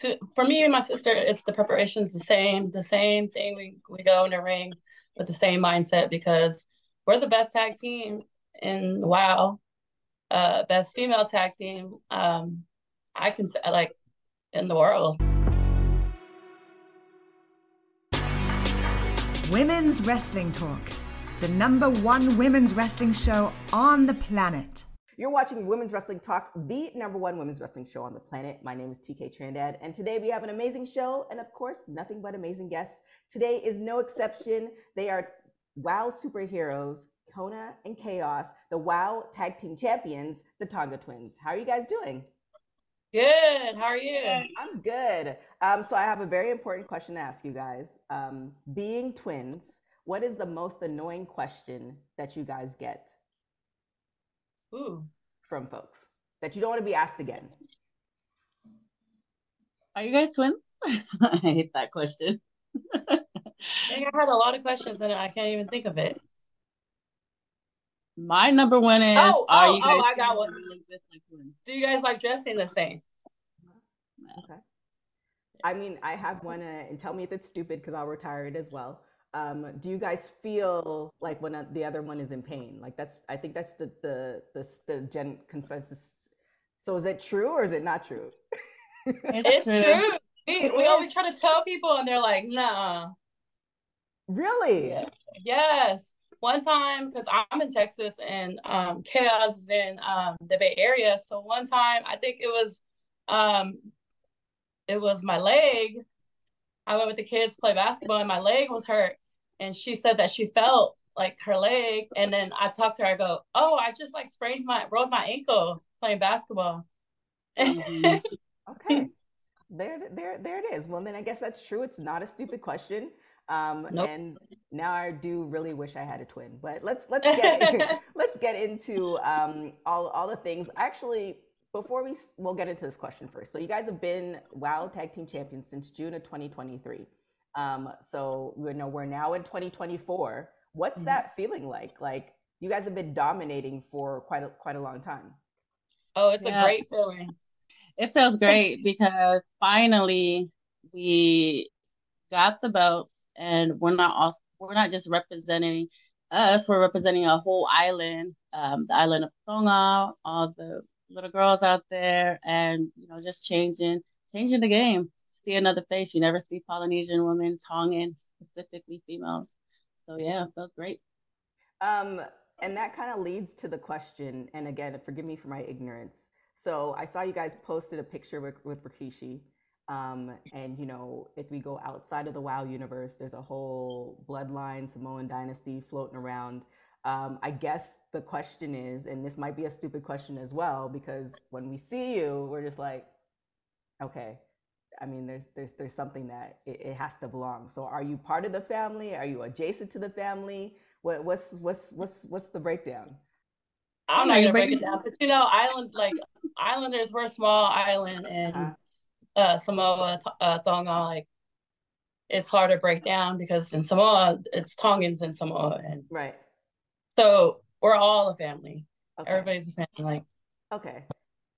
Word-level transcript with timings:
to 0.00 0.18
for 0.34 0.44
me 0.44 0.62
and 0.62 0.72
my 0.72 0.80
sister, 0.80 1.10
it's 1.12 1.42
the 1.42 1.52
preparation's 1.52 2.12
the 2.12 2.20
same, 2.20 2.70
the 2.70 2.84
same 2.84 3.28
thing. 3.28 3.56
We 3.56 3.76
we 3.88 4.02
go 4.02 4.24
in 4.24 4.30
the 4.30 4.40
ring 4.40 4.74
with 5.16 5.26
the 5.26 5.34
same 5.34 5.60
mindset 5.60 6.10
because 6.10 6.66
we're 7.06 7.20
the 7.20 7.26
best 7.26 7.52
tag 7.52 7.76
team 7.76 8.22
in 8.62 9.00
WoW, 9.00 9.58
uh, 10.30 10.64
best 10.68 10.94
female 10.94 11.24
tag 11.24 11.54
team. 11.54 11.96
Um, 12.10 12.64
I 13.14 13.30
can 13.30 13.48
say 13.48 13.60
like 13.70 13.92
in 14.52 14.68
the 14.68 14.76
world. 14.76 15.20
Women's 19.50 20.02
Wrestling 20.02 20.52
Talk, 20.52 20.90
the 21.40 21.48
number 21.48 21.88
one 21.88 22.36
women's 22.36 22.74
wrestling 22.74 23.14
show 23.14 23.50
on 23.72 24.04
the 24.04 24.14
planet. 24.14 24.84
You're 25.18 25.30
watching 25.30 25.66
Women's 25.66 25.92
Wrestling 25.92 26.20
Talk, 26.20 26.52
the 26.54 26.92
number 26.94 27.18
one 27.18 27.38
women's 27.38 27.60
wrestling 27.60 27.84
show 27.84 28.04
on 28.04 28.14
the 28.14 28.20
planet. 28.20 28.60
My 28.62 28.72
name 28.72 28.92
is 28.92 29.00
TK 29.00 29.36
Trinidad, 29.36 29.76
and 29.82 29.92
today 29.92 30.20
we 30.20 30.30
have 30.30 30.44
an 30.44 30.50
amazing 30.50 30.86
show, 30.86 31.26
and 31.32 31.40
of 31.40 31.52
course, 31.52 31.82
nothing 31.88 32.22
but 32.22 32.36
amazing 32.36 32.68
guests. 32.68 33.00
Today 33.28 33.56
is 33.56 33.80
no 33.80 33.98
exception. 33.98 34.70
They 34.94 35.10
are 35.10 35.30
WoW 35.74 36.12
superheroes, 36.12 37.08
Kona 37.34 37.74
and 37.84 37.98
Chaos, 37.98 38.50
the 38.70 38.78
WoW 38.78 39.24
Tag 39.34 39.58
Team 39.58 39.76
Champions, 39.76 40.44
the 40.60 40.66
Tonga 40.66 40.98
Twins. 40.98 41.34
How 41.42 41.50
are 41.50 41.58
you 41.58 41.66
guys 41.66 41.86
doing? 41.88 42.22
Good. 43.12 43.74
How 43.74 43.86
are 43.86 43.96
you? 43.96 44.20
I'm 44.56 44.80
good. 44.80 45.36
Um, 45.60 45.82
so 45.82 45.96
I 45.96 46.02
have 46.02 46.20
a 46.20 46.26
very 46.26 46.52
important 46.52 46.86
question 46.86 47.16
to 47.16 47.20
ask 47.20 47.44
you 47.44 47.50
guys. 47.50 47.98
Um, 48.08 48.52
being 48.72 49.12
twins, 49.12 49.78
what 50.04 50.22
is 50.22 50.36
the 50.36 50.46
most 50.46 50.80
annoying 50.82 51.26
question 51.26 51.96
that 52.18 52.36
you 52.36 52.44
guys 52.44 52.76
get? 52.78 53.10
Ooh. 54.74 55.04
from 55.48 55.66
folks 55.66 56.06
that 56.42 56.54
you 56.54 56.60
don't 56.60 56.70
want 56.70 56.80
to 56.80 56.84
be 56.84 56.94
asked 56.94 57.20
again? 57.20 57.48
Are 59.96 60.02
you 60.02 60.12
guys 60.12 60.34
twins? 60.34 60.56
I 60.86 61.36
hate 61.42 61.72
that 61.74 61.90
question. 61.90 62.40
I 62.94 63.18
think 63.88 64.06
I 64.12 64.16
had 64.18 64.28
a 64.28 64.36
lot 64.36 64.54
of 64.54 64.62
questions 64.62 65.00
and 65.00 65.12
I 65.12 65.28
can't 65.28 65.48
even 65.48 65.66
think 65.68 65.86
of 65.86 65.98
it. 65.98 66.20
My 68.16 68.50
number 68.50 68.78
one 68.80 69.02
is 69.02 69.16
Oh, 69.20 69.46
Are 69.48 69.66
oh, 69.66 69.74
you 69.74 69.82
guys 69.82 69.96
oh, 69.96 70.04
I 70.04 70.14
got 70.14 70.36
one. 70.36 70.50
or 70.50 70.56
really 70.56 70.78
just 70.90 71.04
like 71.12 71.22
twins? 71.28 71.54
Do 71.66 71.72
you 71.72 71.84
guys 71.84 72.02
like 72.02 72.20
dressing 72.20 72.56
the 72.56 72.66
same? 72.66 73.00
Okay. 74.44 74.60
I 75.64 75.74
mean, 75.74 75.98
I 76.02 76.14
have 76.14 76.42
one, 76.44 76.60
uh, 76.62 76.84
and 76.88 76.98
tell 77.00 77.12
me 77.12 77.24
if 77.24 77.32
it's 77.32 77.48
stupid 77.48 77.80
because 77.80 77.94
I'll 77.94 78.06
retire 78.06 78.46
it 78.46 78.54
as 78.56 78.70
well. 78.70 79.00
Um, 79.34 79.74
do 79.80 79.90
you 79.90 79.98
guys 79.98 80.30
feel 80.42 81.12
like 81.20 81.40
when 81.42 81.54
uh, 81.54 81.64
the 81.72 81.84
other 81.84 82.02
one 82.02 82.18
is 82.18 82.30
in 82.30 82.42
pain? 82.42 82.78
Like 82.80 82.96
that's, 82.96 83.22
I 83.28 83.36
think 83.36 83.54
that's 83.54 83.74
the 83.74 83.90
the 84.02 84.42
the, 84.54 84.66
the 84.86 85.00
gen 85.02 85.38
consensus. 85.48 86.00
So 86.80 86.96
is 86.96 87.04
it 87.04 87.22
true 87.22 87.50
or 87.50 87.62
is 87.62 87.72
it 87.72 87.84
not 87.84 88.06
true? 88.06 88.30
It's 89.06 89.64
true. 89.64 90.18
We, 90.46 90.54
It 90.54 90.76
we 90.76 90.86
always 90.86 91.12
try 91.12 91.30
to 91.30 91.38
tell 91.38 91.62
people 91.62 91.96
and 91.98 92.08
they're 92.08 92.22
like, 92.22 92.44
nah. 92.46 93.10
Really? 94.26 94.96
Yes. 95.44 96.04
One 96.40 96.64
time, 96.64 97.10
because 97.10 97.26
I'm 97.28 97.60
in 97.60 97.70
Texas 97.72 98.14
and 98.26 98.60
um, 98.64 99.02
Chaos 99.02 99.58
is 99.58 99.68
in 99.68 99.98
um, 99.98 100.36
the 100.40 100.56
Bay 100.56 100.74
Area. 100.78 101.18
So 101.26 101.40
one 101.40 101.66
time, 101.66 102.02
I 102.06 102.16
think 102.16 102.38
it 102.40 102.46
was, 102.46 102.80
um, 103.28 103.74
it 104.86 105.00
was 105.00 105.22
my 105.22 105.38
leg. 105.38 106.04
I 106.88 106.96
went 106.96 107.08
with 107.08 107.16
the 107.16 107.22
kids 107.24 107.54
to 107.56 107.60
play 107.60 107.74
basketball 107.74 108.18
and 108.18 108.28
my 108.28 108.40
leg 108.40 108.70
was 108.70 108.86
hurt. 108.86 109.16
And 109.60 109.74
she 109.76 109.96
said 109.96 110.16
that 110.18 110.30
she 110.30 110.46
felt 110.54 110.96
like 111.16 111.36
her 111.44 111.56
leg. 111.56 112.06
And 112.16 112.32
then 112.32 112.52
I 112.58 112.68
talked 112.70 112.96
to 112.96 113.02
her. 113.02 113.08
I 113.08 113.16
go, 113.16 113.40
oh, 113.54 113.74
I 113.76 113.92
just 113.92 114.14
like 114.14 114.30
sprained 114.30 114.64
my, 114.64 114.86
rolled 114.90 115.10
my 115.10 115.24
ankle 115.24 115.82
playing 116.00 116.18
basketball. 116.18 116.86
Mhm. 117.58 118.22
Okay. 118.70 119.08
There, 119.70 119.98
there, 120.12 120.38
there 120.42 120.58
it 120.58 120.74
is. 120.74 120.86
Well, 120.88 121.02
then 121.02 121.14
I 121.14 121.22
guess 121.22 121.40
that's 121.40 121.66
true. 121.66 121.82
It's 121.82 121.98
not 121.98 122.22
a 122.22 122.26
stupid 122.26 122.60
question. 122.60 123.10
Um, 123.48 123.86
Nope. 123.90 124.06
and 124.06 124.36
now 124.70 124.92
I 124.92 125.10
do 125.10 125.44
really 125.44 125.72
wish 125.72 125.96
I 125.96 126.04
had 126.04 126.20
a 126.20 126.26
twin. 126.26 126.58
But 126.60 126.84
let's 126.84 127.08
let's 127.08 127.24
get 127.24 128.00
let's 128.14 128.36
get 128.36 128.56
into 128.56 129.18
um, 129.20 129.72
all 129.86 130.08
all 130.08 130.28
the 130.28 130.36
things. 130.36 130.68
Actually, 130.76 131.38
before 131.72 132.02
we 132.04 132.14
we'll 132.36 132.54
get 132.54 132.68
into 132.68 132.86
this 132.86 132.96
question 132.96 133.28
first. 133.28 133.52
So 133.52 133.58
you 133.58 133.68
guys 133.68 133.84
have 133.86 134.00
been 134.00 134.40
WoW 134.52 134.88
Tag 134.88 135.12
Team 135.14 135.26
Champions 135.26 135.66
since 135.68 135.90
June 135.90 136.14
of 136.14 136.22
2023. 136.24 137.06
Um, 137.54 137.92
so 138.02 138.54
we 138.56 138.72
know 138.72 138.86
we're 138.88 139.04
now 139.04 139.34
in 139.34 139.42
2024. 139.42 140.50
What's 140.72 141.00
Mhm. 141.00 141.04
that 141.06 141.34
feeling 141.36 141.66
like? 141.68 142.00
Like 142.00 142.34
you 142.60 142.68
guys 142.68 142.84
have 142.84 142.94
been 142.94 143.14
dominating 143.14 143.82
for 143.82 144.20
quite 144.22 144.42
a 144.42 144.48
quite 144.48 144.76
a 144.76 144.80
long 144.80 145.00
time. 145.00 145.34
oh, 146.16 146.30
it's 146.30 146.44
Yeah. 146.44 146.60
a 146.62 146.64
great 146.64 146.88
feeling. 146.88 147.36
It 147.96 148.12
feels 148.12 148.36
great 148.38 148.82
because 148.82 149.46
finally 149.60 150.50
we 150.92 151.70
got 152.30 152.60
the 152.60 152.68
belts 152.68 153.26
and 153.36 153.78
we're 153.80 153.94
not 153.94 154.14
also 154.16 154.38
we're 154.58 154.74
not 154.74 154.90
just 154.90 155.06
representing 155.08 155.88
us, 156.30 156.66
we're 156.66 156.80
representing 156.80 157.26
a 157.26 157.38
whole 157.38 157.68
island, 157.70 158.34
um, 158.52 158.86
the 158.86 158.94
island 158.94 159.24
of 159.24 159.30
Tonga, 159.46 160.12
all 160.24 160.52
the 160.56 160.82
little 161.10 161.30
girls 161.30 161.62
out 161.62 161.84
there, 161.90 162.38
and 162.44 162.88
you 162.96 163.08
know, 163.08 163.18
just 163.22 163.46
changing 163.46 164.00
changing 164.32 164.60
the 164.60 164.68
game. 164.68 165.10
See 165.16 165.54
another 165.54 165.82
face. 165.88 166.12
you 166.12 166.20
never 166.20 166.38
see 166.38 166.60
Polynesian 166.66 167.24
women, 167.24 167.58
Tongan, 167.66 168.16
specifically 168.18 169.02
females. 169.06 169.56
So 170.06 170.16
yeah, 170.16 170.44
it 170.44 170.50
feels 170.54 170.72
great. 170.72 171.00
Um, 171.80 172.20
and 172.60 172.76
that 172.76 172.94
kind 172.94 173.12
of 173.12 173.24
leads 173.24 173.54
to 173.54 173.68
the 173.68 173.78
question. 173.78 174.48
And 174.52 174.66
again, 174.66 174.98
forgive 175.04 175.24
me 175.24 175.36
for 175.36 175.48
my 175.48 175.62
ignorance. 175.62 176.16
So 176.56 176.94
I 176.98 177.04
saw 177.04 177.22
you 177.22 177.32
guys 177.32 177.56
posted 177.64 177.98
a 177.98 178.02
picture 178.02 178.40
with, 178.40 178.56
with 178.64 178.82
Rikishi. 178.82 179.40
Um, 179.88 180.32
and 180.52 180.78
you 180.78 180.84
know, 180.84 181.30
if 181.36 181.50
we 181.50 181.60
go 181.60 181.80
outside 181.84 182.26
of 182.26 182.34
the 182.34 182.40
WoW 182.40 182.64
universe, 182.64 183.14
there's 183.18 183.32
a 183.32 183.40
whole 183.40 184.22
bloodline 184.28 184.92
Samoan 184.92 185.28
dynasty 185.28 185.82
floating 185.88 186.16
around. 186.16 186.62
Um, 187.04 187.38
I 187.42 187.50
guess 187.50 187.98
the 188.12 188.20
question 188.20 188.74
is, 188.74 189.06
and 189.06 189.24
this 189.24 189.38
might 189.38 189.56
be 189.56 189.64
a 189.64 189.70
stupid 189.70 190.02
question 190.02 190.36
as 190.36 190.52
well, 190.52 190.88
because 190.88 191.32
when 191.50 191.68
we 191.68 191.78
see 191.78 192.16
you, 192.16 192.48
we're 192.50 192.62
just 192.62 192.78
like, 192.78 193.06
okay. 194.02 194.38
I 195.00 195.06
mean, 195.06 195.26
there's 195.26 195.48
there's 195.54 195.72
there's 195.74 195.94
something 195.94 196.26
that 196.28 196.58
it, 196.66 196.80
it 196.80 196.94
has 196.96 197.12
to 197.20 197.28
belong. 197.28 197.70
So, 197.70 197.84
are 197.84 198.02
you 198.02 198.16
part 198.16 198.44
of 198.44 198.52
the 198.52 198.60
family? 198.60 199.14
Are 199.14 199.24
you 199.24 199.42
adjacent 199.42 199.90
to 199.92 199.98
the 199.98 200.10
family? 200.10 200.74
What, 201.02 201.24
what's 201.24 201.52
what's 201.52 201.92
what's 201.92 202.26
what's 202.28 202.48
the 202.48 202.58
breakdown? 202.58 203.14
I'm 204.08 204.26
not 204.28 204.40
gonna 204.40 204.52
break 204.52 204.72
it 204.72 204.80
down, 204.80 205.00
but 205.04 205.12
you 205.20 205.28
know, 205.28 205.46
island 205.50 205.90
like 205.94 206.14
islanders, 206.58 207.12
we're 207.12 207.24
a 207.24 207.28
small 207.28 207.66
island, 207.66 208.26
and 208.26 208.54
Uh-huh. 208.54 208.70
uh, 209.36 209.58
Samoa, 209.58 210.18
T- 210.24 210.30
uh, 210.40 210.58
Tonga, 210.58 210.90
like 210.90 211.26
it's 212.28 212.48
hard 212.48 212.70
to 212.70 212.78
break 212.78 213.04
down 213.04 213.38
because 213.38 213.72
in 213.72 213.84
Samoa, 213.84 214.38
it's 214.52 214.74
Tongans 214.74 215.22
in 215.22 215.32
Samoa, 215.32 215.80
and 215.84 216.04
Right. 216.10 216.34
So 217.18 217.60
we're 217.80 217.94
all 217.94 218.28
a 218.30 218.36
family. 218.36 218.84
Okay. 219.20 219.30
Everybody's 219.30 219.68
a 219.68 219.72
family. 219.72 220.14
Like 220.14 220.24
Okay. 220.72 221.04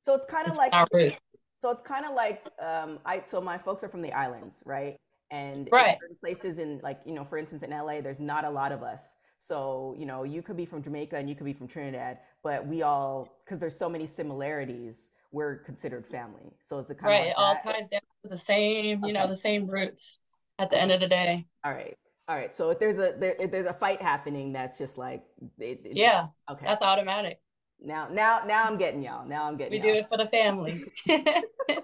So 0.01 0.15
it's 0.15 0.27
kind 0.27 0.49
of 0.49 0.57
like 0.57 0.73
our 0.73 0.87
roots. 0.93 1.17
so 1.61 1.71
it's 1.71 1.83
kind 1.83 2.05
of 2.07 2.15
like 2.15 2.43
um 2.63 2.99
I 3.05 3.23
so 3.29 3.41
my 3.41 3.59
folks 3.59 3.83
are 3.85 3.89
from 3.89 4.03
the 4.03 4.13
islands, 4.13 4.57
right? 4.65 4.97
And 5.31 5.69
in 5.69 5.73
Right. 5.73 5.97
certain 6.01 6.17
places 6.17 6.59
in 6.59 6.81
like, 6.83 7.01
you 7.05 7.13
know, 7.13 7.25
for 7.25 7.39
instance 7.39 7.63
in 7.63 7.73
LA, 7.73 8.01
there's 8.01 8.21
not 8.21 8.45
a 8.45 8.51
lot 8.51 8.73
of 8.73 8.83
us. 8.83 9.01
So, 9.39 9.95
you 9.99 10.07
know, 10.07 10.25
you 10.25 10.43
could 10.43 10.57
be 10.57 10.67
from 10.67 10.83
Jamaica 10.83 11.17
and 11.17 11.29
you 11.29 11.35
could 11.35 11.47
be 11.47 11.53
from 11.53 11.69
Trinidad, 11.69 12.19
but 12.43 12.67
we 12.67 12.83
all 12.83 13.41
because 13.45 13.59
there's 13.61 13.77
so 13.77 13.89
many 13.89 14.07
similarities, 14.07 15.11
we're 15.33 15.57
considered 15.57 16.07
family. 16.07 16.53
So 16.61 16.79
it's 16.79 16.91
a 16.91 16.95
kind 16.95 17.13
Right. 17.15 17.23
of 17.23 17.31
It 17.31 17.37
all 17.37 17.55
that? 17.55 17.65
ties 17.65 17.89
down 17.89 18.01
to 18.23 18.29
the 18.29 18.39
same, 18.39 19.05
you 19.05 19.13
know, 19.13 19.27
the 19.29 19.37
same 19.37 19.67
roots 19.67 20.19
at 20.59 20.71
the 20.71 20.79
end 20.81 20.93
of 20.93 21.01
the 21.01 21.09
day. 21.09 21.47
All 21.65 21.73
right. 21.73 21.97
All 22.31 22.37
right. 22.37 22.55
So 22.55 22.71
if 22.71 22.79
there's 22.79 22.99
a 22.99 23.15
there, 23.19 23.35
if 23.41 23.51
there's 23.51 23.67
a 23.67 23.73
fight 23.73 24.01
happening, 24.01 24.53
that's 24.53 24.79
just 24.79 24.97
like 24.97 25.25
it, 25.59 25.81
it- 25.85 25.97
Yeah, 25.97 26.29
Okay. 26.49 26.65
that's 26.65 26.81
automatic. 26.81 27.41
now 27.81 28.07
now 28.09 28.43
now 28.47 28.63
I'm 28.67 28.79
getting 28.79 29.03
y'all. 29.03 29.27
Now 29.27 29.47
I'm 29.49 29.57
getting 29.57 29.73
We 29.73 29.81
do 29.81 29.89
y'all. 29.89 29.97
it 29.99 30.09
for 30.09 30.17
the 30.17 30.29
family. 30.29 30.85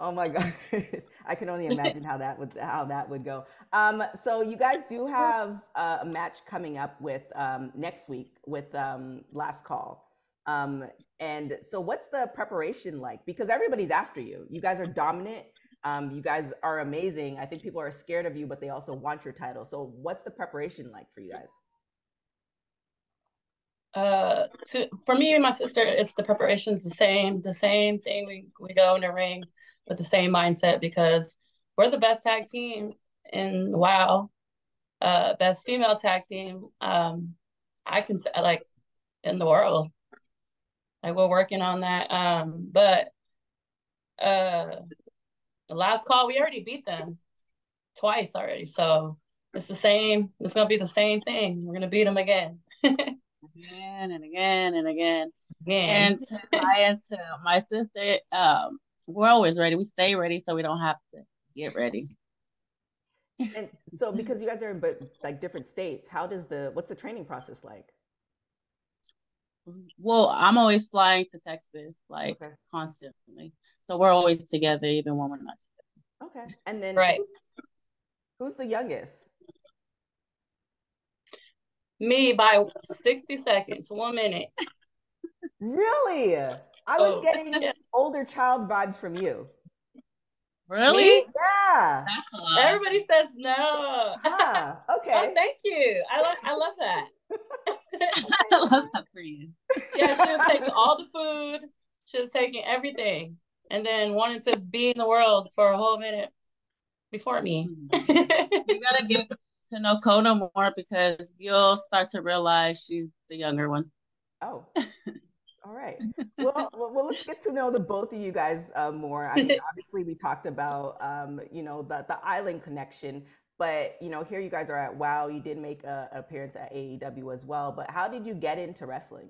Oh 0.00 0.10
my 0.10 0.26
god, 0.28 0.52
I 1.26 1.34
can 1.36 1.48
only 1.48 1.66
imagine 1.66 2.02
how 2.02 2.16
that 2.18 2.36
would 2.38 2.52
how 2.60 2.84
that 2.86 3.08
would 3.08 3.24
go. 3.24 3.44
Um, 3.72 4.02
so 4.20 4.42
you 4.42 4.56
guys 4.56 4.80
do 4.88 5.06
have 5.06 5.60
uh, 5.76 5.98
a 6.02 6.06
match 6.06 6.38
coming 6.46 6.76
up 6.78 7.00
with 7.00 7.22
um, 7.36 7.70
next 7.76 8.08
week 8.08 8.32
with 8.46 8.74
um, 8.74 9.20
Last 9.32 9.64
Call. 9.64 10.08
Um, 10.46 10.84
and 11.20 11.58
so 11.62 11.80
what's 11.80 12.08
the 12.08 12.28
preparation 12.34 12.98
like? 13.00 13.24
Because 13.26 13.48
everybody's 13.48 13.90
after 13.92 14.20
you. 14.20 14.46
You 14.50 14.60
guys 14.60 14.80
are 14.80 14.86
dominant. 14.86 15.46
Um, 15.84 16.10
you 16.12 16.22
guys 16.22 16.52
are 16.62 16.80
amazing. 16.80 17.38
I 17.38 17.46
think 17.46 17.62
people 17.62 17.80
are 17.80 17.90
scared 17.90 18.26
of 18.26 18.36
you, 18.36 18.46
but 18.46 18.60
they 18.60 18.68
also 18.68 18.92
want 18.94 19.24
your 19.24 19.34
title. 19.34 19.64
So 19.64 19.92
what's 19.96 20.22
the 20.24 20.30
preparation 20.30 20.90
like 20.92 21.06
for 21.14 21.20
you 21.20 21.32
guys? 21.32 21.48
uh 23.94 24.44
to 24.66 24.88
for 25.04 25.14
me 25.14 25.34
and 25.34 25.42
my 25.42 25.50
sister 25.50 25.82
it's 25.82 26.14
the 26.14 26.22
preparation's 26.22 26.82
the 26.82 26.90
same 26.90 27.42
the 27.42 27.52
same 27.52 27.98
thing 27.98 28.26
we 28.26 28.46
we 28.58 28.72
go 28.72 28.94
in 28.94 29.02
the 29.02 29.12
ring 29.12 29.44
with 29.86 29.98
the 29.98 30.04
same 30.04 30.30
mindset 30.30 30.80
because 30.80 31.36
we're 31.76 31.90
the 31.90 31.98
best 31.98 32.22
tag 32.22 32.46
team 32.46 32.92
in 33.32 33.70
wow 33.70 34.30
uh 35.02 35.34
best 35.36 35.64
female 35.66 35.94
tag 35.96 36.24
team 36.24 36.68
um 36.80 37.34
i 37.84 38.00
can 38.00 38.18
say 38.18 38.30
like 38.40 38.62
in 39.24 39.38
the 39.38 39.46
world 39.46 39.88
like 41.02 41.14
we're 41.14 41.28
working 41.28 41.60
on 41.60 41.80
that 41.80 42.10
um 42.10 42.68
but 42.72 43.08
uh 44.22 44.76
the 45.68 45.74
last 45.74 46.06
call 46.06 46.26
we 46.26 46.38
already 46.38 46.62
beat 46.62 46.86
them 46.86 47.18
twice 47.98 48.34
already. 48.34 48.66
So 48.66 49.18
it's 49.54 49.66
the 49.66 49.76
same. 49.76 50.30
It's 50.40 50.54
gonna 50.54 50.68
be 50.68 50.76
the 50.76 50.86
same 50.86 51.20
thing. 51.20 51.64
We're 51.64 51.74
gonna 51.74 51.88
beat 51.88 52.04
them 52.04 52.16
again. 52.16 52.58
again 52.84 54.10
and 54.10 54.24
again 54.24 54.74
and 54.74 54.88
again. 54.88 55.30
again. 55.62 55.88
And 55.88 56.20
to 56.22 56.38
tie 56.52 56.88
into 56.88 57.18
my 57.44 57.60
sister, 57.60 58.18
um, 58.32 58.78
we're 59.06 59.28
always 59.28 59.56
ready. 59.56 59.76
We 59.76 59.82
stay 59.82 60.14
ready 60.14 60.38
so 60.38 60.54
we 60.54 60.62
don't 60.62 60.80
have 60.80 60.96
to 61.14 61.22
get 61.54 61.74
ready. 61.74 62.08
And 63.38 63.68
so 63.92 64.12
because 64.12 64.40
you 64.40 64.46
guys 64.46 64.62
are 64.62 64.70
in 64.70 64.78
but 64.78 65.00
like 65.22 65.40
different 65.40 65.66
states, 65.66 66.06
how 66.06 66.26
does 66.26 66.46
the 66.46 66.70
what's 66.74 66.88
the 66.88 66.94
training 66.94 67.24
process 67.24 67.64
like? 67.64 67.92
Well, 69.98 70.28
I'm 70.28 70.58
always 70.58 70.86
flying 70.86 71.26
to 71.30 71.38
Texas 71.46 71.94
like 72.08 72.36
okay. 72.42 72.52
constantly. 72.72 73.52
So 73.78 73.96
we're 73.96 74.10
always 74.10 74.44
together 74.44 74.86
even 74.86 75.16
when 75.16 75.30
we're 75.30 75.36
not 75.36 75.56
together. 75.60 76.46
Okay. 76.46 76.54
And 76.66 76.82
then 76.82 76.96
right. 76.96 77.18
who's, 77.18 77.66
who's 78.38 78.54
the 78.54 78.66
youngest? 78.66 79.12
Me 82.00 82.32
by 82.32 82.64
60 83.02 83.38
seconds, 83.38 83.86
one 83.88 84.16
minute. 84.16 84.48
Really? 85.60 86.36
I 86.36 86.98
was 86.98 87.18
oh. 87.18 87.22
getting 87.22 87.54
older 87.94 88.24
child 88.24 88.68
vibes 88.68 88.96
from 88.96 89.14
you. 89.14 89.48
Really? 90.68 91.02
Me? 91.04 91.26
Yeah. 91.36 92.04
Everybody 92.58 93.04
says 93.08 93.26
no. 93.36 94.16
Huh. 94.22 94.76
Oh, 94.88 94.96
okay. 94.98 95.12
oh, 95.14 95.32
thank 95.34 95.58
you. 95.64 96.02
I 96.10 96.20
love 96.20 96.36
I 96.44 96.54
love 96.54 96.72
that. 96.78 97.06
I 98.52 98.58
love 98.58 98.84
that 98.92 99.04
for 99.12 99.20
you. 99.20 99.50
Yeah, 99.96 100.14
she 100.14 100.30
was 100.32 100.46
taking 100.48 100.70
all 100.70 100.98
the 100.98 101.06
food. 101.12 101.68
She 102.04 102.20
was 102.20 102.30
taking 102.30 102.64
everything, 102.64 103.36
and 103.70 103.84
then 103.84 104.14
wanted 104.14 104.42
to 104.44 104.56
be 104.56 104.90
in 104.90 104.98
the 104.98 105.08
world 105.08 105.48
for 105.54 105.72
a 105.72 105.76
whole 105.76 105.98
minute 105.98 106.30
before 107.10 107.40
me. 107.40 107.68
you 107.92 108.00
gotta 108.00 109.04
get 109.08 109.28
to 109.72 109.80
know 109.80 109.98
Kona 110.02 110.34
more 110.34 110.72
because 110.76 111.32
you'll 111.38 111.76
start 111.76 112.08
to 112.10 112.20
realize 112.22 112.84
she's 112.84 113.10
the 113.28 113.36
younger 113.36 113.68
one. 113.68 113.90
Oh. 114.40 114.66
All 115.64 115.74
right. 115.74 115.98
Well, 116.38 116.68
well, 116.72 117.06
let's 117.06 117.22
get 117.22 117.40
to 117.44 117.52
know 117.52 117.70
the 117.70 117.78
both 117.78 118.12
of 118.12 118.20
you 118.20 118.32
guys 118.32 118.72
uh, 118.74 118.90
more. 118.90 119.28
I 119.28 119.36
mean, 119.36 119.58
obviously, 119.68 120.02
we 120.02 120.16
talked 120.16 120.44
about, 120.44 120.96
um, 121.00 121.40
you 121.52 121.62
know, 121.62 121.82
the 121.82 122.04
the 122.08 122.18
island 122.24 122.64
connection, 122.64 123.22
but 123.62 123.96
you 124.00 124.08
know, 124.08 124.24
here 124.24 124.40
you 124.40 124.50
guys 124.50 124.68
are 124.70 124.76
at 124.76 124.96
WoW. 124.96 125.28
You 125.28 125.38
did 125.38 125.56
make 125.56 125.84
a, 125.84 126.08
a 126.12 126.18
appearance 126.18 126.56
at 126.56 126.74
AEW 126.74 127.32
as 127.32 127.44
well. 127.44 127.70
But 127.70 127.88
how 127.88 128.08
did 128.08 128.26
you 128.26 128.34
get 128.34 128.58
into 128.58 128.86
wrestling? 128.86 129.28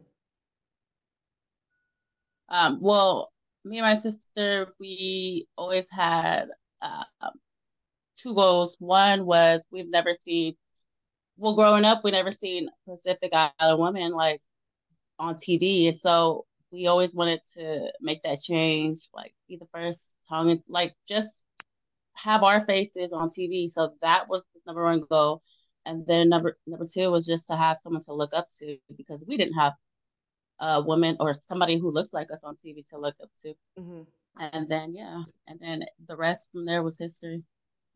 Um, 2.49 2.79
well, 2.81 3.31
me 3.63 3.77
and 3.77 3.85
my 3.85 3.93
sister, 3.93 4.73
we 4.81 5.49
always 5.59 5.87
had 5.91 6.47
uh, 6.81 7.05
two 8.17 8.35
goals. 8.35 8.75
One 8.79 9.27
was 9.27 9.67
we've 9.71 9.91
never 9.91 10.15
seen, 10.15 10.55
well, 11.37 11.55
growing 11.55 11.85
up, 11.85 12.01
we 12.03 12.11
never 12.11 12.31
seen 12.31 12.71
Pacific 12.89 13.33
Island 13.35 13.83
women 13.83 14.13
like 14.13 14.41
on 15.19 15.35
TV. 15.35 15.89
And 15.89 15.97
so 15.97 16.47
we 16.71 16.87
always 16.87 17.13
wanted 17.13 17.41
to 17.59 17.93
make 18.01 18.23
that 18.23 18.41
change, 18.41 18.97
like 19.13 19.35
be 19.47 19.59
the 19.59 19.69
first 19.75 20.17
tongue, 20.27 20.63
like 20.69 20.95
just 21.07 21.45
have 22.23 22.43
our 22.43 22.65
faces 22.65 23.13
on 23.13 23.29
TV. 23.29 23.69
So 23.69 23.95
that 24.03 24.29
was 24.29 24.47
the 24.55 24.61
number 24.67 24.85
one 24.85 25.03
goal. 25.11 25.43
And 25.85 26.07
then 26.07 26.29
number 26.29 26.57
number 26.67 26.87
two 26.87 27.11
was 27.11 27.27
just 27.27 27.49
to 27.49 27.57
have 27.57 27.77
someone 27.77 28.03
to 28.03 28.15
look 28.15 28.33
up 28.35 28.47
to 28.61 28.77
because 28.97 29.25
we 29.27 29.37
didn't 29.37 29.55
have 29.55 29.73
a 30.61 30.81
woman 30.81 31.17
or 31.19 31.37
somebody 31.41 31.79
who 31.79 31.91
looks 31.91 32.13
like 32.13 32.31
us 32.31 32.41
on 32.45 32.55
TV 32.55 32.89
to 32.91 32.99
look 32.99 33.17
up 33.21 33.31
to. 33.43 33.55
Mm-hmm. 33.79 34.03
And 34.39 34.69
then 34.69 34.95
yeah, 34.95 35.23
and 35.49 35.59
then 35.61 35.83
the 36.07 36.17
rest 36.17 36.47
from 36.53 36.65
there 36.65 36.83
was 36.83 36.97
history. 36.99 37.43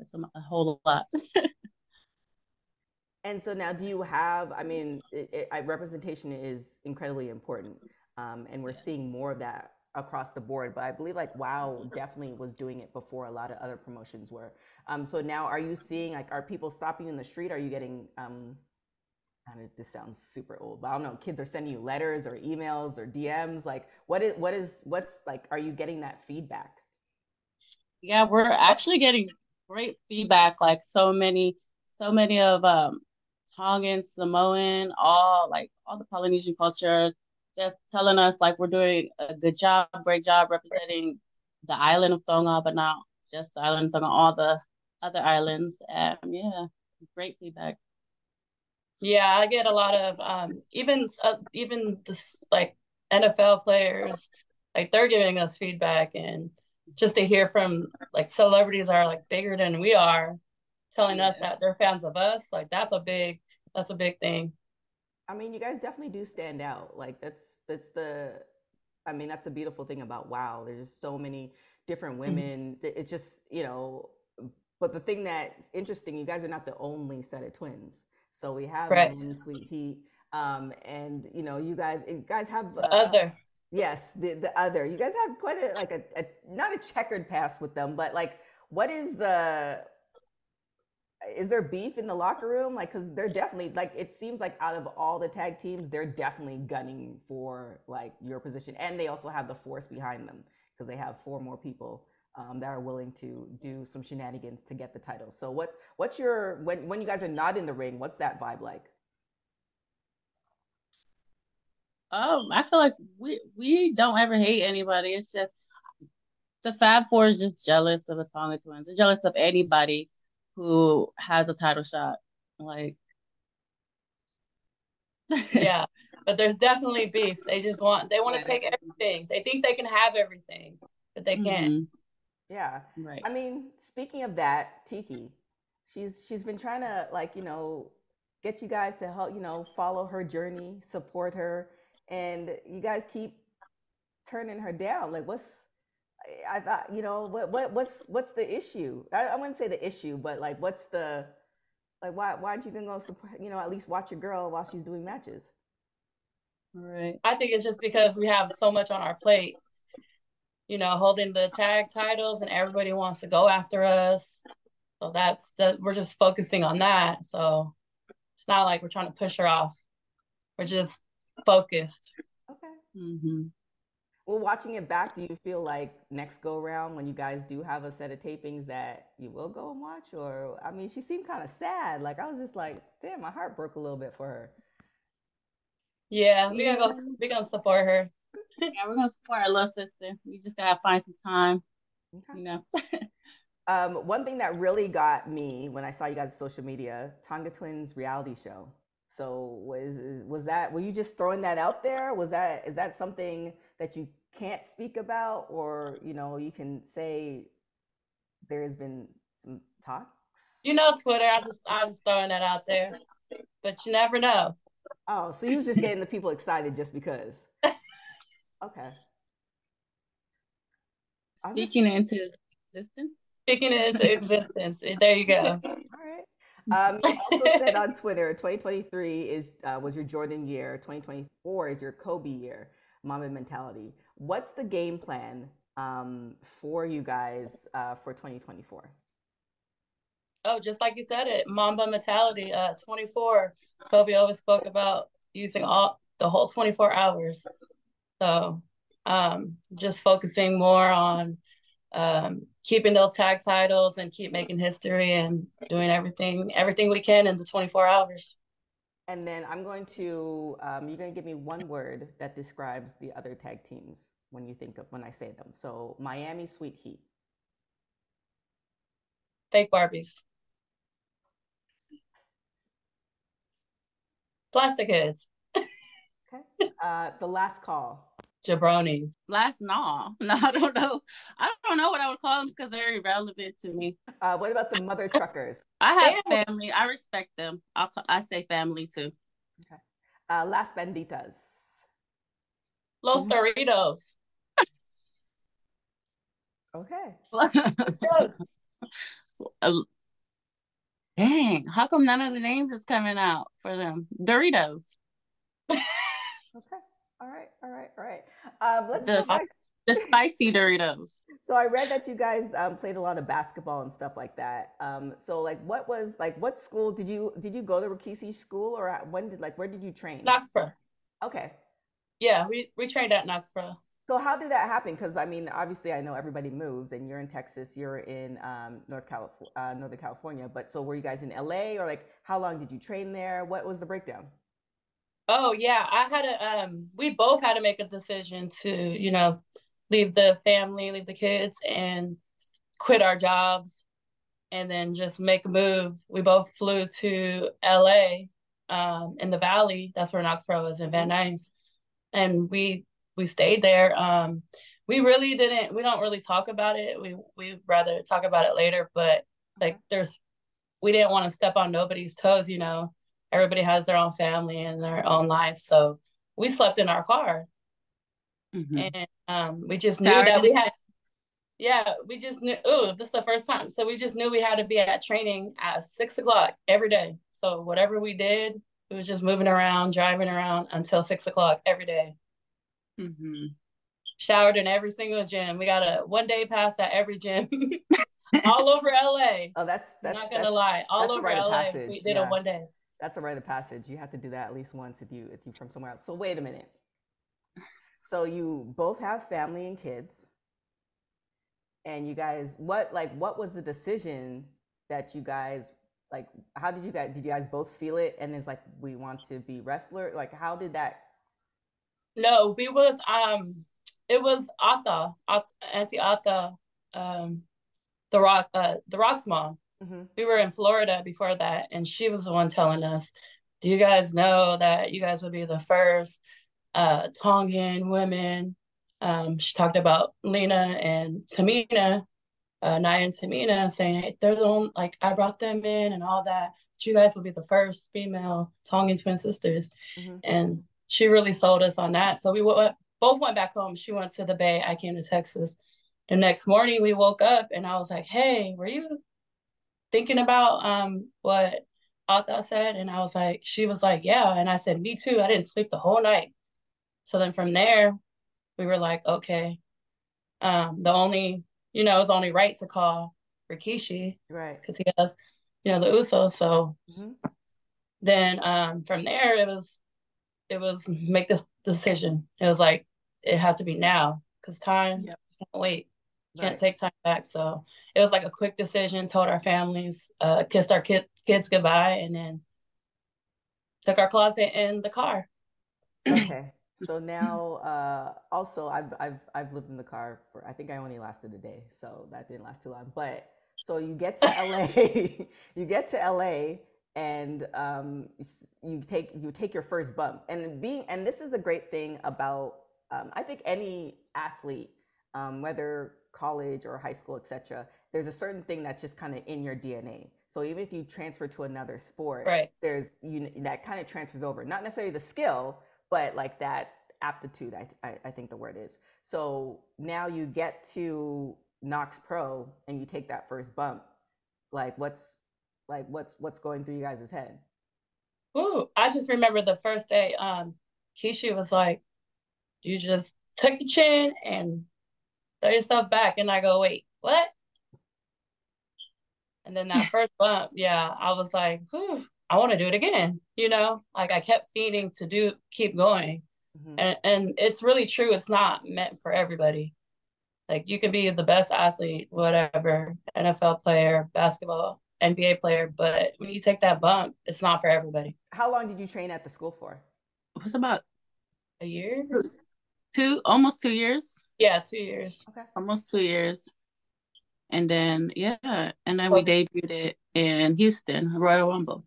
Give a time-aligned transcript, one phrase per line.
[0.00, 1.06] It's a, a whole lot.
[3.26, 4.52] And so now, do you have?
[4.52, 7.76] I mean, it, it, representation is incredibly important,
[8.16, 10.74] um, and we're seeing more of that across the board.
[10.74, 14.30] But I believe like WoW definitely was doing it before a lot of other promotions
[14.30, 14.52] were.
[14.86, 17.50] Um, so now, are you seeing like are people stopping you in the street?
[17.50, 18.06] Are you getting?
[18.18, 18.56] Um,
[19.52, 21.16] I mean, this sounds super old, but I don't know.
[21.20, 23.64] Kids are sending you letters or emails or DMs.
[23.64, 25.44] Like, what is what is what's like?
[25.50, 26.78] Are you getting that feedback?
[28.02, 29.28] Yeah, we're actually getting
[29.68, 30.60] great feedback.
[30.60, 31.56] Like so many,
[31.98, 33.00] so many of um
[33.56, 37.12] Tongan, Samoan, all like all the Polynesian cultures,
[37.58, 41.18] just telling us like we're doing a good job, great job representing
[41.66, 42.96] the island of Tonga, but not
[43.32, 44.60] just the island of Tonga, all the
[45.02, 45.80] other islands.
[45.88, 46.66] And yeah,
[47.14, 47.78] great feedback.
[49.00, 52.76] Yeah, I get a lot of um, even uh, even this like
[53.12, 54.28] NFL players,
[54.74, 56.50] like they're giving us feedback and
[56.94, 60.38] just to hear from like celebrities are like bigger than we are
[60.94, 61.28] telling yeah.
[61.28, 63.40] us that they're fans of us like that's a big
[63.76, 64.52] that's a big thing.
[65.28, 66.96] I mean, you guys definitely do stand out.
[66.96, 68.32] Like that's that's the
[69.06, 70.64] I mean, that's the beautiful thing about WoW.
[70.66, 71.52] There's just so many
[71.86, 72.36] different mm-hmm.
[72.36, 72.76] women.
[72.76, 72.98] Mm-hmm.
[72.98, 74.10] It's just, you know,
[74.80, 78.02] but the thing that's interesting, you guys are not the only set of twins.
[78.32, 79.16] So we have right.
[79.42, 79.98] Sweet Heat.
[80.32, 83.32] Um, and you know, you guys you guys have uh, other.
[83.70, 84.84] Yes, the the other.
[84.84, 88.12] You guys have quite a like a, a not a checkered past with them, but
[88.12, 88.38] like
[88.68, 89.82] what is the
[91.36, 92.74] is there beef in the locker room?
[92.74, 96.06] Like, because they're definitely like it seems like out of all the tag teams, they're
[96.06, 100.88] definitely gunning for like your position, and they also have the force behind them because
[100.88, 102.04] they have four more people
[102.36, 105.30] um, that are willing to do some shenanigans to get the title.
[105.30, 108.40] So what's what's your when when you guys are not in the ring, what's that
[108.40, 108.84] vibe like?
[112.12, 115.10] Um, I feel like we we don't ever hate anybody.
[115.10, 115.50] It's just
[116.62, 118.86] the Fab Four is just jealous of the Tonga Twins.
[118.86, 120.10] They're jealous of anybody
[120.56, 122.16] who has a title shot.
[122.58, 122.96] Like,
[125.52, 125.84] yeah,
[126.26, 127.38] but there's definitely beef.
[127.46, 129.26] They just want they want to take everything.
[129.30, 130.78] They think they can have everything,
[131.14, 131.72] but they can't.
[131.72, 131.84] Mm-hmm.
[132.48, 133.22] Yeah, right.
[133.24, 135.30] I mean, speaking of that, Tiki,
[135.92, 137.90] she's she's been trying to like you know
[138.42, 141.68] get you guys to help you know follow her journey, support her,
[142.08, 143.32] and you guys keep
[144.28, 145.12] turning her down.
[145.12, 145.65] Like, what's
[146.48, 149.04] I thought, you know, what what what's what's the issue?
[149.12, 151.26] I, I wouldn't say the issue, but like, what's the
[152.02, 152.14] like?
[152.14, 153.32] Why why'd you gonna go support?
[153.40, 155.42] You know, at least watch your girl while she's doing matches.
[156.74, 157.18] Right.
[157.24, 159.56] I think it's just because we have so much on our plate.
[160.68, 164.40] You know, holding the tag titles, and everybody wants to go after us.
[165.00, 165.80] So that's that.
[165.80, 167.24] We're just focusing on that.
[167.24, 167.74] So
[168.36, 169.76] it's not like we're trying to push her off.
[170.58, 171.00] We're just
[171.44, 172.12] focused.
[172.50, 172.74] Okay.
[172.96, 173.42] Mm-hmm.
[174.26, 177.62] Well, watching it back, do you feel like next go round when you guys do
[177.62, 180.08] have a set of tapings that you will go and watch?
[180.12, 182.02] Or I mean, she seemed kind of sad.
[182.02, 184.50] Like I was just like, damn, my heart broke a little bit for her.
[186.10, 186.92] Yeah, we gonna go.
[187.20, 188.10] We gonna support her.
[188.60, 190.12] yeah, we're gonna support our little sister.
[190.24, 191.62] We just gotta find some time.
[192.14, 192.38] Okay.
[192.38, 192.64] You know.
[193.68, 197.50] um, one thing that really got me when I saw you guys' social media, Tonga
[197.50, 198.72] Twins reality show.
[199.08, 202.12] So was was that were you just throwing that out there?
[202.12, 206.84] Was that is that something that you can't speak about, or you know you can
[206.84, 207.44] say
[208.48, 210.10] there has been some talks?
[210.62, 211.24] You know, Twitter.
[211.24, 212.98] I just I'm just throwing that out there,
[213.62, 214.56] but you never know.
[215.08, 217.34] Oh, so you was just getting the people excited just because?
[218.64, 218.88] Okay.
[221.36, 222.30] Speaking into
[222.74, 223.12] existence.
[223.42, 224.82] Speaking into existence.
[224.98, 225.60] There you go.
[225.62, 226.24] All right.
[226.72, 230.78] Um, you also said on Twitter, 2023 is uh, was your Jordan year.
[230.78, 232.70] 2024 is your Kobe year.
[233.06, 233.94] Mamba mentality.
[234.16, 238.90] What's the game plan um, for you guys uh, for 2024?
[240.44, 242.52] Oh, just like you said it, Mamba mentality.
[242.52, 243.54] Uh, 24.
[243.90, 247.46] Kobe always spoke about using all the whole 24 hours.
[248.20, 248.62] So,
[249.04, 251.38] um, just focusing more on
[251.92, 257.26] um, keeping those tag titles and keep making history and doing everything everything we can
[257.26, 258.36] in the 24 hours.
[259.08, 262.92] And then I'm going to um, you're going to give me one word that describes
[263.00, 263.98] the other tag teams
[264.30, 265.52] when you think of when I say them.
[265.54, 266.98] So Miami Sweet Heat.
[269.52, 270.10] Fake Barbies.
[274.52, 275.26] Plastic heads.
[275.56, 276.72] okay.
[276.82, 278.15] Uh, the last call
[278.46, 279.12] jabronis.
[279.28, 281.00] Last no, no, I don't know.
[281.38, 283.96] I don't know what I would call them because they're irrelevant to me.
[284.20, 285.64] Uh, what about the mother truckers?
[285.80, 286.46] I have Damn.
[286.46, 286.72] family.
[286.72, 287.62] I respect them.
[287.74, 289.10] I'll, I say family too.
[289.70, 289.80] Okay.
[290.30, 291.34] Uh, Las Benditas.
[293.02, 293.32] Los mm-hmm.
[293.32, 294.14] Doritos.
[296.74, 297.16] okay.
[301.16, 304.08] Dang, how come none of the names is coming out for them?
[304.20, 304.96] Doritos.
[305.70, 305.80] okay.
[307.20, 308.22] All right, all right, all right.
[308.60, 309.46] Um, let's the,
[309.86, 311.24] the spicy Doritos.
[311.42, 314.36] So I read that you guys um, played a lot of basketball and stuff like
[314.36, 314.72] that.
[314.80, 318.34] Um, so like, what was like, what school did you did you go to Rikishi
[318.34, 320.24] school or at, when did like where did you train?
[320.24, 320.48] Knox
[321.22, 321.52] Okay.
[322.20, 323.76] Yeah, we we trained at Knox Pro.
[324.06, 324.94] So how did that happen?
[324.94, 328.80] Because I mean, obviously, I know everybody moves, and you're in Texas, you're in um,
[328.88, 330.50] North California, uh, Northern California.
[330.52, 333.44] But so were you guys in LA, or like, how long did you train there?
[333.44, 334.26] What was the breakdown?
[335.28, 339.10] Oh yeah, I had a um we both had to make a decision to, you
[339.10, 339.42] know,
[339.90, 342.16] leave the family, leave the kids and
[342.78, 343.82] quit our jobs
[344.52, 345.98] and then just make a move.
[346.08, 348.26] We both flew to LA
[348.68, 349.92] um in the valley.
[349.96, 351.50] That's where Knox Pro is in Van Nuys.
[352.12, 352.84] And we
[353.16, 353.96] we stayed there.
[353.98, 354.42] Um
[354.88, 357.00] we really didn't we don't really talk about it.
[357.00, 359.24] We we rather talk about it later, but
[359.60, 360.18] like there's
[360.82, 362.94] we didn't want to step on nobody's toes, you know
[363.32, 365.58] everybody has their own family and their own life.
[365.58, 365.98] So
[366.36, 367.46] we slept in our car.
[368.54, 368.78] Mm-hmm.
[368.78, 370.70] And um, we just knew that we had,
[371.58, 373.70] yeah, we just knew, oh, this is the first time.
[373.70, 377.16] So we just knew we had to be at training at six o'clock every day.
[377.34, 381.86] So whatever we did, it was just moving around, driving around until six o'clock every
[381.86, 382.14] day.
[383.00, 383.46] Mm-hmm.
[384.18, 385.58] Showered in every single gym.
[385.58, 387.48] We got a one day pass at every gym.
[388.44, 389.48] all over LA.
[389.56, 390.84] Oh, that's that's I'm not gonna lie.
[390.88, 391.70] All over LA.
[391.74, 392.26] We did yeah.
[392.26, 392.64] a one day
[393.00, 393.84] that's a rite of passage.
[393.88, 396.04] You have to do that at least once if you if you from somewhere else.
[396.06, 396.68] So wait a minute.
[398.02, 400.26] So you both have family and kids.
[401.84, 404.44] And you guys what like what was the decision
[404.88, 405.72] that you guys
[406.10, 406.26] like
[406.56, 409.20] how did you guys did you guys both feel it and it's like we want
[409.28, 410.12] to be wrestler?
[410.14, 410.96] Like how did that
[412.16, 413.64] No, we was um
[414.08, 415.14] it was Ata,
[415.72, 416.54] Auntie Ata,
[416.94, 417.42] um
[418.10, 420.02] the rock uh the rock's mom Mm-hmm.
[420.16, 423.10] We were in Florida before that, and she was the one telling us,
[423.60, 426.20] "Do you guys know that you guys would be the first
[426.74, 428.56] uh, Tongan women?"
[429.02, 432.04] Um, she talked about Lena and Tamina,
[432.62, 436.02] uh, Nia and Tamina, saying, "Hey, they're the only like I brought them in and
[436.02, 436.52] all that.
[436.76, 440.18] But you guys will be the first female Tongan twin sisters," mm-hmm.
[440.24, 442.22] and she really sold us on that.
[442.22, 443.76] So we went, both went back home.
[443.76, 444.62] She went to the Bay.
[444.66, 445.56] I came to Texas.
[446.08, 449.02] The next morning we woke up and I was like, "Hey, were you
[449.92, 451.54] thinking about um what
[452.08, 455.20] Ata said, and I was like, she was like, yeah, and I said, me too.
[455.20, 456.32] I didn't sleep the whole night.
[457.04, 457.96] So then from there,
[458.58, 459.58] we were like, okay,
[460.40, 463.14] um, the only you know it's only right to call
[463.50, 464.60] Rikishi, right?
[464.60, 465.14] Because he has
[465.64, 466.32] you know the Usos.
[466.32, 467.10] So mm-hmm.
[468.02, 469.80] then um from there, it was
[470.48, 472.28] it was make this decision.
[472.40, 472.86] It was like
[473.22, 475.18] it had to be now because time yep.
[475.38, 475.88] can't wait.
[476.38, 476.58] Can't right.
[476.58, 477.26] take time back.
[477.26, 477.64] So
[477.94, 482.00] it was like a quick decision, told our families, uh, kissed our kid, kids goodbye,
[482.02, 482.40] and then
[483.82, 485.28] took our closet in the car.
[486.06, 486.52] Okay.
[486.84, 490.76] So now, uh, also, I've I've I've lived in the car for I think I
[490.76, 492.92] only lasted a day, so that didn't last too long.
[492.94, 493.30] But
[493.64, 494.68] so you get to LA,
[495.56, 496.58] you get to LA,
[496.94, 498.10] and um,
[498.62, 501.98] you take you take your first bump, and being and this is the great thing
[502.04, 502.56] about
[502.90, 504.70] um, I think any athlete,
[505.14, 507.66] um, whether college or high school, etc.
[507.92, 510.08] There's a certain thing that's just kind of in your DNA.
[510.28, 512.50] So even if you transfer to another sport, right.
[512.62, 514.44] there's you that kind of transfers over.
[514.44, 515.58] Not necessarily the skill,
[515.90, 517.54] but like that aptitude.
[517.54, 518.72] I, I, I think the word is.
[519.02, 523.82] So now you get to Knox Pro and you take that first bump.
[524.52, 525.14] Like what's
[525.68, 527.38] like what's what's going through you guys' head?
[528.36, 530.14] Ooh, I just remember the first day.
[530.14, 530.54] Um,
[531.02, 531.82] Keisha was like,
[532.62, 534.64] "You just took your chin and
[535.42, 537.28] throw yourself back," and I go, "Wait, what?"
[539.44, 541.62] And then that first bump, yeah, I was like,
[542.28, 543.20] I want to do it again.
[543.36, 546.22] You know, like I kept feeding to do, keep going.
[546.58, 546.74] Mm-hmm.
[546.78, 548.12] And, and it's really true.
[548.12, 549.74] It's not meant for everybody.
[550.48, 556.30] Like you can be the best athlete, whatever, NFL player, basketball, NBA player, but when
[556.30, 558.16] you take that bump, it's not for everybody.
[558.30, 559.80] How long did you train at the school for?
[560.36, 560.82] It was about
[561.60, 562.04] a year,
[562.96, 564.24] two, almost two years.
[564.38, 565.24] Yeah, two years.
[565.28, 566.48] Okay, almost two years.
[567.50, 571.84] And then yeah, and then we debuted it in Houston, Royal Rumble.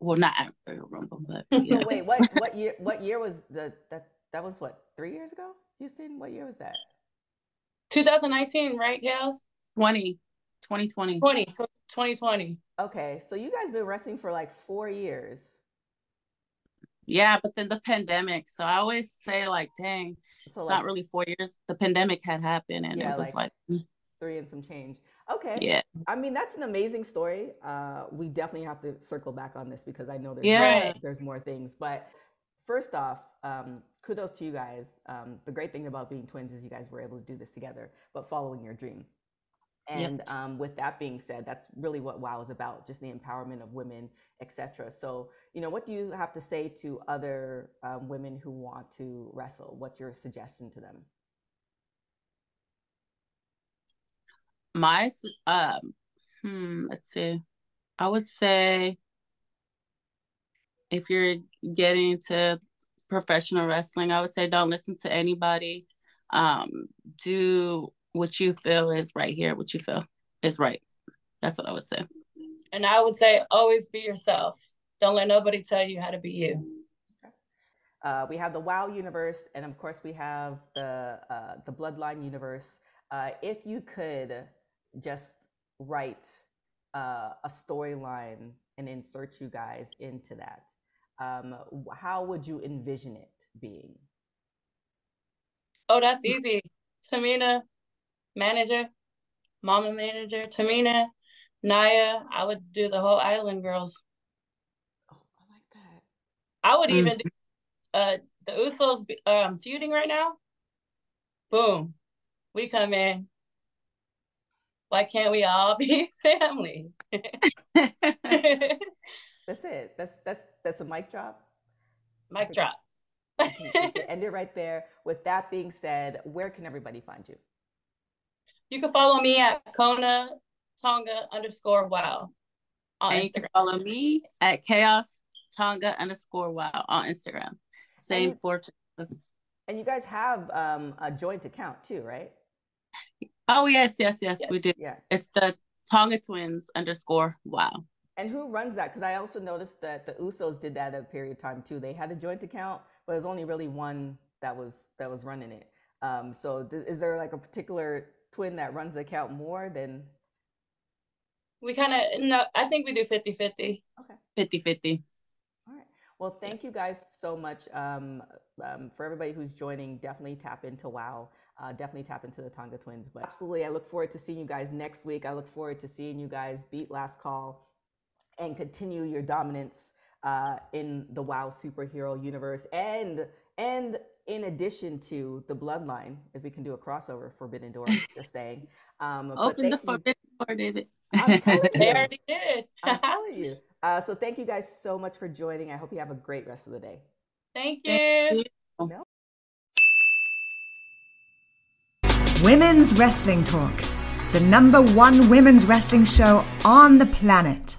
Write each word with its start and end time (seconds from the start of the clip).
Well, 0.00 0.16
not 0.16 0.32
at 0.38 0.52
Royal 0.66 0.88
Rumble, 0.88 1.20
but 1.28 1.44
yeah. 1.50 1.80
so 1.80 1.86
wait, 1.86 2.06
what 2.06 2.20
what 2.38 2.56
year 2.56 2.74
what 2.78 3.02
year 3.02 3.18
was 3.18 3.42
the 3.50 3.72
that 3.90 4.06
that 4.32 4.42
was 4.42 4.60
what 4.60 4.82
three 4.96 5.12
years 5.12 5.30
ago? 5.32 5.52
Houston, 5.78 6.18
what 6.18 6.32
year 6.32 6.46
was 6.46 6.56
that? 6.58 6.76
2019, 7.90 8.78
right, 8.78 9.02
Chaos? 9.02 9.34
20, 9.74 10.18
2020. 10.62 11.20
20, 11.20 11.44
2020. 11.44 12.56
Okay, 12.80 13.20
so 13.28 13.34
you 13.34 13.50
guys 13.50 13.70
been 13.70 13.84
wrestling 13.84 14.16
for 14.16 14.32
like 14.32 14.50
four 14.66 14.88
years. 14.88 15.40
Yeah, 17.06 17.38
but 17.42 17.54
then 17.54 17.68
the 17.68 17.80
pandemic. 17.80 18.48
So 18.48 18.64
I 18.64 18.76
always 18.76 19.10
say 19.12 19.48
like, 19.48 19.70
dang, 19.80 20.16
so 20.44 20.48
it's 20.48 20.56
like, 20.56 20.68
not 20.68 20.84
really 20.84 21.08
four 21.10 21.24
years. 21.26 21.58
The 21.68 21.74
pandemic 21.74 22.20
had 22.24 22.42
happened, 22.42 22.86
and 22.86 23.00
yeah, 23.00 23.12
it 23.12 23.18
was 23.18 23.34
like, 23.34 23.50
like 23.68 23.82
three 24.20 24.38
and 24.38 24.48
some 24.48 24.62
change. 24.62 24.98
Okay. 25.32 25.58
Yeah. 25.60 25.82
I 26.06 26.14
mean, 26.14 26.34
that's 26.34 26.54
an 26.54 26.62
amazing 26.62 27.04
story. 27.04 27.50
Uh, 27.64 28.04
we 28.10 28.28
definitely 28.28 28.66
have 28.66 28.80
to 28.82 29.00
circle 29.02 29.32
back 29.32 29.52
on 29.56 29.70
this 29.70 29.82
because 29.84 30.08
I 30.08 30.18
know 30.18 30.34
there's 30.34 30.46
yeah. 30.46 30.84
more, 30.84 30.92
there's 31.02 31.20
more 31.20 31.40
things. 31.40 31.74
But 31.74 32.08
first 32.66 32.94
off, 32.94 33.18
um, 33.42 33.82
kudos 34.02 34.32
to 34.38 34.44
you 34.44 34.52
guys. 34.52 35.00
Um, 35.06 35.38
the 35.44 35.52
great 35.52 35.72
thing 35.72 35.86
about 35.86 36.10
being 36.10 36.26
twins 36.26 36.52
is 36.52 36.62
you 36.62 36.70
guys 36.70 36.86
were 36.90 37.00
able 37.00 37.18
to 37.18 37.24
do 37.24 37.36
this 37.36 37.52
together, 37.52 37.90
but 38.14 38.28
following 38.28 38.62
your 38.62 38.74
dream. 38.74 39.04
And 39.88 40.18
yep. 40.18 40.30
um, 40.30 40.58
with 40.58 40.76
that 40.76 40.98
being 40.98 41.18
said, 41.18 41.44
that's 41.44 41.66
really 41.76 42.00
what 42.00 42.20
WOW 42.20 42.40
is 42.42 42.50
about, 42.50 42.86
just 42.86 43.00
the 43.00 43.12
empowerment 43.12 43.62
of 43.62 43.72
women, 43.72 44.08
etc. 44.40 44.90
So, 44.92 45.30
you 45.54 45.60
know, 45.60 45.70
what 45.70 45.84
do 45.84 45.92
you 45.92 46.12
have 46.12 46.32
to 46.34 46.40
say 46.40 46.68
to 46.82 47.00
other 47.08 47.70
um, 47.82 48.08
women 48.08 48.40
who 48.42 48.50
want 48.50 48.86
to 48.98 49.28
wrestle? 49.32 49.74
What's 49.78 49.98
your 49.98 50.14
suggestion 50.14 50.70
to 50.70 50.80
them? 50.80 50.96
my 54.74 55.10
um 55.46 55.94
hmm 56.42 56.86
let's 56.88 57.12
see 57.12 57.40
i 57.98 58.08
would 58.08 58.26
say 58.26 58.96
if 60.90 61.10
you're 61.10 61.36
getting 61.74 62.12
into 62.12 62.58
professional 63.08 63.66
wrestling 63.66 64.10
i 64.12 64.20
would 64.20 64.32
say 64.32 64.48
don't 64.48 64.70
listen 64.70 64.96
to 64.96 65.12
anybody 65.12 65.86
um 66.32 66.86
do 67.22 67.92
what 68.12 68.38
you 68.40 68.52
feel 68.52 68.90
is 68.90 69.12
right 69.14 69.34
here 69.34 69.54
what 69.54 69.72
you 69.74 69.80
feel 69.80 70.04
is 70.42 70.58
right. 70.58 70.82
That's 71.40 71.58
what 71.58 71.68
i 71.68 71.72
would 71.72 71.86
say. 71.86 72.06
And 72.72 72.86
i 72.86 73.00
would 73.00 73.16
say 73.16 73.42
always 73.50 73.88
be 73.88 74.00
yourself. 74.00 74.58
Don't 75.00 75.14
let 75.14 75.28
nobody 75.28 75.62
tell 75.62 75.82
you 75.82 76.00
how 76.00 76.10
to 76.10 76.18
be 76.18 76.30
you. 76.30 76.82
Uh, 78.04 78.26
we 78.28 78.36
have 78.36 78.52
the 78.52 78.60
wow 78.60 78.88
universe 78.88 79.48
and 79.54 79.64
of 79.64 79.78
course 79.78 80.00
we 80.02 80.12
have 80.12 80.58
the 80.74 81.18
uh, 81.30 81.54
the 81.66 81.72
bloodline 81.72 82.24
universe. 82.24 82.80
Uh, 83.10 83.30
if 83.42 83.58
you 83.64 83.80
could 83.80 84.44
just 85.00 85.34
write 85.78 86.26
uh, 86.94 87.30
a 87.44 87.48
storyline 87.48 88.50
and 88.78 88.88
insert 88.88 89.40
you 89.40 89.48
guys 89.48 89.90
into 90.00 90.34
that, 90.34 90.62
um, 91.20 91.54
how 91.94 92.24
would 92.24 92.46
you 92.46 92.60
envision 92.60 93.16
it 93.16 93.30
being? 93.60 93.94
Oh, 95.88 96.00
that's 96.00 96.24
easy. 96.24 96.62
Tamina, 97.04 97.60
manager, 98.34 98.84
mama 99.62 99.92
manager, 99.92 100.42
Tamina, 100.42 101.06
Nia. 101.62 102.24
I 102.32 102.44
would 102.44 102.72
do 102.72 102.88
the 102.88 103.00
whole 103.00 103.18
Island 103.18 103.62
Girls. 103.62 104.02
Oh, 105.10 105.16
I 105.38 105.52
like 105.52 105.62
that. 105.74 106.02
I 106.62 106.78
would 106.78 106.90
mm. 106.90 106.94
even 106.94 107.18
do 107.18 107.30
uh, 107.94 108.16
the 108.46 108.52
Usos 108.52 109.04
um, 109.26 109.58
feuding 109.58 109.90
right 109.90 110.08
now. 110.08 110.34
Boom, 111.50 111.94
we 112.54 112.68
come 112.68 112.94
in, 112.94 113.28
why 114.92 115.04
can't 115.04 115.30
we 115.30 115.42
all 115.42 115.74
be 115.78 116.12
family? 116.22 116.90
that's 117.10 117.24
it. 119.64 119.94
That's 119.96 120.12
that's 120.22 120.42
that's 120.62 120.80
a 120.80 120.84
mic 120.84 121.10
drop. 121.10 121.40
Mic 122.30 122.52
drop. 122.52 122.74
end 123.38 124.22
it 124.22 124.30
right 124.30 124.54
there. 124.54 124.84
With 125.06 125.24
that 125.24 125.50
being 125.50 125.70
said, 125.70 126.20
where 126.24 126.50
can 126.50 126.66
everybody 126.66 127.00
find 127.00 127.26
you? 127.26 127.36
You 128.72 128.80
can 128.80 128.90
follow 128.90 129.20
me 129.20 129.38
at 129.38 129.60
Kona 129.76 130.30
Tonga 130.80 131.26
underscore 131.30 131.88
wow 131.88 132.30
on 133.02 133.12
and 133.12 133.22
Instagram. 133.24 133.26
You 133.26 133.32
can 133.32 133.48
follow 133.52 133.78
me 133.78 134.22
at 134.40 134.64
Chaos 134.64 135.18
Tonga 135.54 135.94
underscore 136.00 136.50
wow 136.50 136.86
on 136.88 137.04
Instagram. 137.04 137.58
Same 137.98 138.34
for. 138.40 138.62
And 139.68 139.78
you 139.78 139.84
guys 139.84 140.06
have 140.06 140.48
um, 140.54 140.94
a 141.02 141.10
joint 141.10 141.44
account 141.44 141.84
too, 141.84 142.00
right? 142.00 142.30
Oh 143.46 143.66
yes, 143.66 143.96
yes, 143.98 144.20
yes, 144.22 144.38
yeah. 144.40 144.46
we 144.50 144.58
do. 144.58 144.72
Yeah. 144.78 144.94
It's 145.10 145.28
the 145.28 145.54
Tonga 145.90 146.18
Twins 146.18 146.70
underscore 146.74 147.36
wow. 147.44 147.84
And 148.16 148.30
who 148.30 148.48
runs 148.48 148.74
that? 148.76 148.94
Because 148.94 149.02
I 149.02 149.16
also 149.16 149.38
noticed 149.38 149.82
that 149.82 150.06
the 150.06 150.12
Usos 150.12 150.58
did 150.58 150.72
that 150.76 150.94
at 150.94 151.00
a 151.02 151.04
period 151.04 151.32
of 151.32 151.42
time 151.42 151.62
too. 151.68 151.78
They 151.78 151.92
had 151.92 152.10
a 152.10 152.16
joint 152.16 152.42
account, 152.42 152.80
but 153.06 153.12
there's 153.12 153.26
only 153.26 153.44
really 153.44 153.68
one 153.68 154.16
that 154.40 154.56
was 154.56 154.72
that 154.98 155.10
was 155.10 155.24
running 155.24 155.52
it. 155.52 155.68
Um, 156.00 156.32
so 156.32 156.62
th- 156.62 156.86
is 156.88 156.98
there 156.98 157.18
like 157.18 157.34
a 157.34 157.38
particular 157.38 158.06
twin 158.32 158.56
that 158.56 158.74
runs 158.74 158.94
the 158.94 159.00
account 159.00 159.32
more 159.32 159.70
than? 159.72 160.02
We 161.60 161.74
kind 161.74 161.92
of 161.92 162.20
no. 162.20 162.44
I 162.54 162.64
think 162.64 162.86
we 162.86 162.94
do 162.94 163.04
50 163.04 163.32
50. 163.32 163.82
Okay. 164.00 164.14
50 164.36 164.60
50. 164.60 165.04
All 165.68 165.74
right. 165.74 165.84
Well, 166.18 166.38
thank 166.40 166.64
you 166.64 166.72
guys 166.72 167.00
so 167.16 167.36
much 167.36 167.68
um, 167.72 168.22
um, 168.62 168.90
for 168.96 169.04
everybody 169.04 169.32
who's 169.32 169.52
joining. 169.52 169.98
Definitely 169.98 170.36
tap 170.36 170.64
into 170.64 170.88
WOW 170.88 171.28
uh, 171.60 171.72
definitely 171.72 172.02
tap 172.02 172.24
into 172.24 172.42
the 172.42 172.50
Tonga 172.50 172.78
Twins. 172.78 173.08
But 173.12 173.22
absolutely, 173.22 173.64
I 173.64 173.68
look 173.68 173.88
forward 173.88 174.10
to 174.12 174.18
seeing 174.18 174.38
you 174.38 174.44
guys 174.44 174.72
next 174.72 175.04
week. 175.04 175.24
I 175.24 175.32
look 175.32 175.52
forward 175.52 175.80
to 175.80 175.88
seeing 175.88 176.18
you 176.18 176.28
guys 176.28 176.64
beat 176.70 176.90
Last 176.90 177.20
Call 177.20 177.68
and 178.38 178.56
continue 178.56 179.04
your 179.04 179.22
dominance 179.22 179.92
uh, 180.22 180.56
in 180.72 181.06
the 181.10 181.22
WoW 181.22 181.50
superhero 181.50 182.22
universe, 182.22 182.66
and 182.72 183.26
and 183.58 183.98
in 184.26 184.44
addition 184.44 184.98
to 185.00 185.42
the 185.48 185.54
Bloodline, 185.54 186.16
if 186.34 186.42
we 186.42 186.50
can 186.50 186.62
do 186.62 186.72
a 186.72 186.78
crossover, 186.78 187.32
Forbidden 187.38 187.72
Door. 187.72 187.86
just 187.88 188.32
saying. 188.32 188.66
Um, 189.00 189.32
Open 189.36 189.70
the 189.70 189.78
Forbidden 189.78 190.22
Door, 190.38 190.56
David. 190.56 190.86
I'm 191.12 191.40
telling 191.40 191.62
you, 191.74 191.80
they 191.80 191.90
already 191.90 192.20
did. 192.26 192.64
I'm 192.82 192.98
telling 193.04 193.34
you. 193.36 193.56
Uh, 193.82 194.00
so 194.00 194.14
thank 194.14 194.38
you 194.38 194.46
guys 194.46 194.80
so 194.80 194.98
much 194.98 195.16
for 195.16 195.28
joining. 195.28 195.72
I 195.72 195.76
hope 195.76 195.92
you 195.92 195.98
have 195.98 196.10
a 196.10 196.14
great 196.14 196.46
rest 196.46 196.66
of 196.66 196.72
the 196.72 196.78
day. 196.78 197.00
Thank 197.54 197.80
you. 197.84 197.98
Thank 197.98 198.46
you. 198.90 199.04
Women's 202.44 202.98
Wrestling 202.98 203.44
Talk, 203.44 203.82
the 204.32 204.40
number 204.40 204.82
one 204.82 205.28
women's 205.28 205.66
wrestling 205.66 206.04
show 206.04 206.44
on 206.64 206.98
the 206.98 207.06
planet. 207.06 207.76